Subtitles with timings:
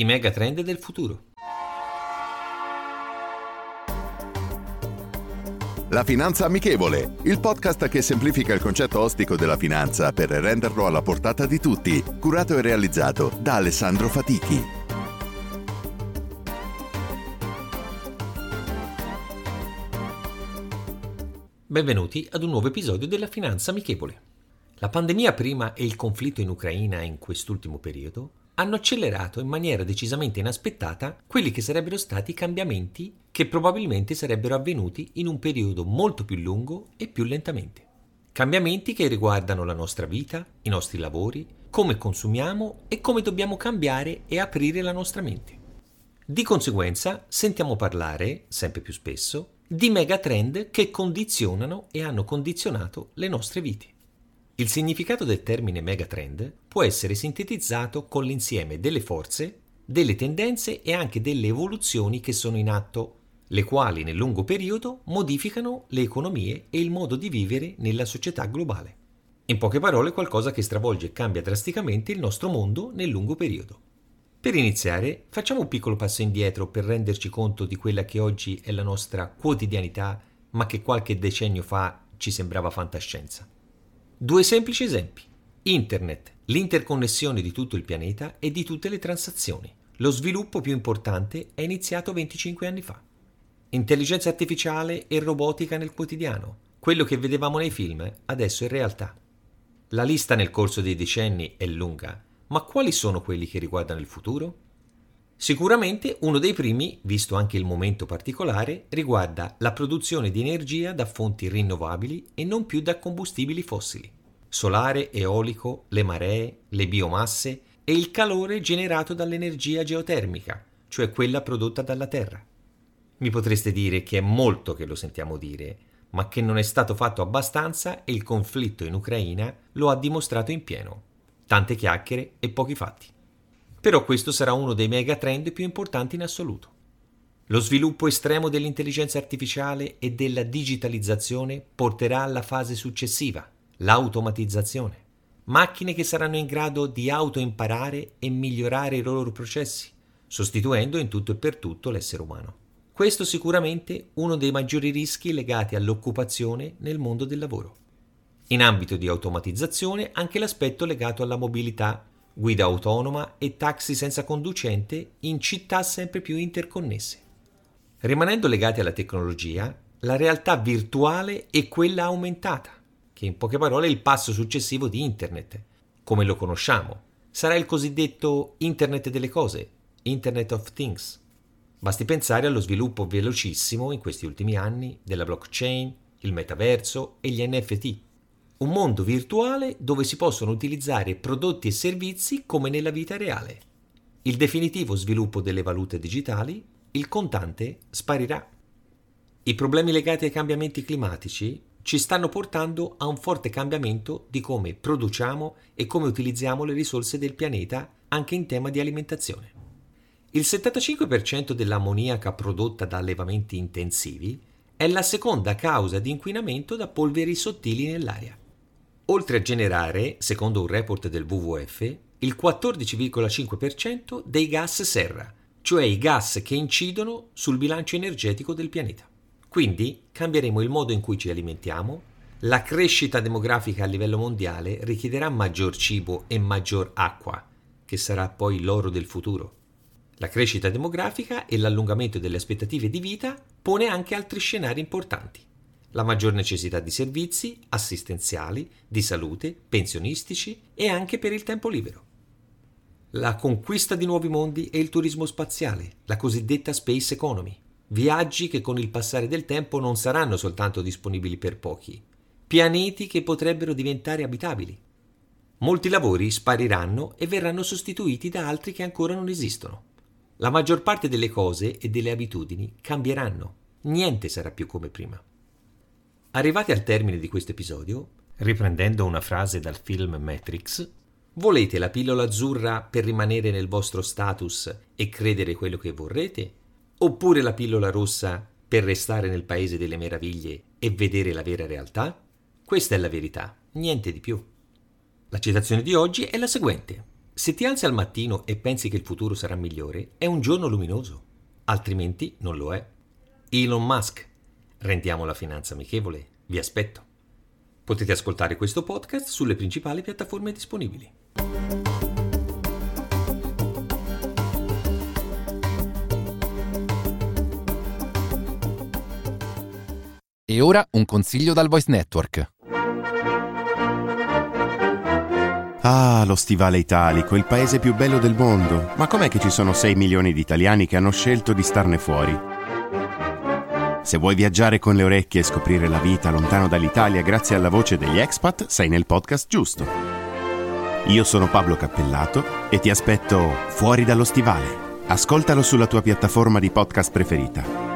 [0.00, 1.24] I mega trend del futuro.
[5.90, 11.02] La Finanza Amichevole, il podcast che semplifica il concetto ostico della finanza per renderlo alla
[11.02, 14.62] portata di tutti, curato e realizzato da Alessandro Fatichi.
[21.66, 24.22] Benvenuti ad un nuovo episodio della Finanza Amichevole.
[24.76, 29.84] La pandemia prima e il conflitto in Ucraina in quest'ultimo periodo hanno accelerato in maniera
[29.84, 35.84] decisamente inaspettata quelli che sarebbero stati i cambiamenti che probabilmente sarebbero avvenuti in un periodo
[35.84, 37.86] molto più lungo e più lentamente.
[38.32, 44.22] Cambiamenti che riguardano la nostra vita, i nostri lavori, come consumiamo e come dobbiamo cambiare
[44.26, 45.58] e aprire la nostra mente.
[46.26, 53.28] Di conseguenza sentiamo parlare, sempre più spesso, di megatrend che condizionano e hanno condizionato le
[53.28, 53.86] nostre vite.
[54.60, 60.92] Il significato del termine megatrend può essere sintetizzato con l'insieme delle forze, delle tendenze e
[60.92, 66.66] anche delle evoluzioni che sono in atto, le quali nel lungo periodo modificano le economie
[66.68, 68.96] e il modo di vivere nella società globale.
[69.46, 73.80] In poche parole qualcosa che stravolge e cambia drasticamente il nostro mondo nel lungo periodo.
[74.38, 78.72] Per iniziare, facciamo un piccolo passo indietro per renderci conto di quella che oggi è
[78.72, 83.48] la nostra quotidianità, ma che qualche decennio fa ci sembrava fantascienza.
[84.22, 85.22] Due semplici esempi.
[85.62, 89.72] Internet, l'interconnessione di tutto il pianeta e di tutte le transazioni.
[89.96, 93.00] Lo sviluppo più importante è iniziato 25 anni fa.
[93.70, 96.58] Intelligenza artificiale e robotica nel quotidiano.
[96.78, 99.16] Quello che vedevamo nei film adesso è realtà.
[99.88, 104.06] La lista nel corso dei decenni è lunga, ma quali sono quelli che riguardano il
[104.06, 104.54] futuro?
[105.42, 111.06] Sicuramente uno dei primi, visto anche il momento particolare, riguarda la produzione di energia da
[111.06, 114.12] fonti rinnovabili e non più da combustibili fossili.
[114.50, 121.80] Solare, eolico, le maree, le biomasse e il calore generato dall'energia geotermica, cioè quella prodotta
[121.80, 122.44] dalla Terra.
[123.16, 125.78] Mi potreste dire che è molto che lo sentiamo dire,
[126.10, 130.50] ma che non è stato fatto abbastanza e il conflitto in Ucraina lo ha dimostrato
[130.50, 131.02] in pieno.
[131.46, 133.06] Tante chiacchiere e pochi fatti.
[133.80, 136.78] Però questo sarà uno dei megatrend più importanti in assoluto.
[137.46, 143.48] Lo sviluppo estremo dell'intelligenza artificiale e della digitalizzazione porterà alla fase successiva,
[143.78, 145.08] l'automatizzazione.
[145.44, 149.90] Macchine che saranno in grado di autoimparare e migliorare i loro processi,
[150.26, 152.54] sostituendo in tutto e per tutto l'essere umano.
[152.92, 157.76] Questo sicuramente uno dei maggiori rischi legati all'occupazione nel mondo del lavoro.
[158.48, 162.04] In ambito di automatizzazione anche l'aspetto legato alla mobilità
[162.40, 167.18] guida autonoma e taxi senza conducente in città sempre più interconnesse.
[167.98, 172.70] Rimanendo legati alla tecnologia, la realtà virtuale è quella aumentata,
[173.12, 175.60] che in poche parole è il passo successivo di Internet,
[176.02, 177.02] come lo conosciamo.
[177.30, 179.70] Sarà il cosiddetto Internet delle cose,
[180.04, 181.20] Internet of Things.
[181.78, 187.46] Basti pensare allo sviluppo velocissimo in questi ultimi anni della blockchain, il metaverso e gli
[187.46, 188.08] NFT
[188.62, 193.58] un mondo virtuale dove si possono utilizzare prodotti e servizi come nella vita reale.
[194.22, 198.46] Il definitivo sviluppo delle valute digitali, il contante sparirà.
[199.44, 204.74] I problemi legati ai cambiamenti climatici ci stanno portando a un forte cambiamento di come
[204.74, 209.52] produciamo e come utilizziamo le risorse del pianeta anche in tema di alimentazione.
[210.32, 214.38] Il 75% dell'ammoniaca prodotta da allevamenti intensivi
[214.76, 218.36] è la seconda causa di inquinamento da polveri sottili nell'aria
[219.10, 225.32] oltre a generare, secondo un report del WWF, il 14,5% dei gas serra,
[225.62, 229.08] cioè i gas che incidono sul bilancio energetico del pianeta.
[229.48, 232.02] Quindi cambieremo il modo in cui ci alimentiamo,
[232.44, 237.44] la crescita demografica a livello mondiale richiederà maggior cibo e maggior acqua,
[237.84, 239.56] che sarà poi l'oro del futuro.
[240.18, 245.48] La crescita demografica e l'allungamento delle aspettative di vita pone anche altri scenari importanti
[245.92, 252.04] la maggior necessità di servizi assistenziali, di salute, pensionistici e anche per il tempo libero.
[253.14, 257.56] La conquista di nuovi mondi e il turismo spaziale, la cosiddetta space economy,
[257.88, 262.00] viaggi che con il passare del tempo non saranno soltanto disponibili per pochi,
[262.46, 264.78] pianeti che potrebbero diventare abitabili.
[265.58, 269.82] Molti lavori spariranno e verranno sostituiti da altri che ancora non esistono.
[270.36, 273.54] La maggior parte delle cose e delle abitudini cambieranno.
[273.82, 275.22] Niente sarà più come prima.
[276.32, 280.88] Arrivati al termine di questo episodio, riprendendo una frase dal film Matrix,
[281.34, 286.52] volete la pillola azzurra per rimanere nel vostro status e credere quello che vorrete?
[286.98, 292.16] Oppure la pillola rossa per restare nel paese delle meraviglie e vedere la vera realtà?
[292.64, 294.40] Questa è la verità, niente di più.
[295.30, 297.04] La citazione di oggi è la seguente.
[297.34, 300.68] Se ti alzi al mattino e pensi che il futuro sarà migliore, è un giorno
[300.68, 301.24] luminoso,
[301.64, 302.86] altrimenti non lo è.
[303.48, 304.28] Elon Musk.
[304.82, 306.26] Rendiamo la finanza amichevole.
[306.46, 307.04] Vi aspetto.
[307.84, 311.12] Potete ascoltare questo podcast sulle principali piattaforme disponibili.
[320.46, 322.52] E ora un consiglio dal Voice Network.
[325.82, 328.92] Ah, lo stivale italico, il paese più bello del mondo.
[328.96, 332.49] Ma com'è che ci sono 6 milioni di italiani che hanno scelto di starne fuori?
[334.10, 337.96] Se vuoi viaggiare con le orecchie e scoprire la vita lontano dall'Italia grazie alla voce
[337.96, 339.86] degli expat, sei nel podcast giusto.
[341.06, 345.04] Io sono Pablo Cappellato e ti aspetto fuori dallo stivale.
[345.06, 347.89] Ascoltalo sulla tua piattaforma di podcast preferita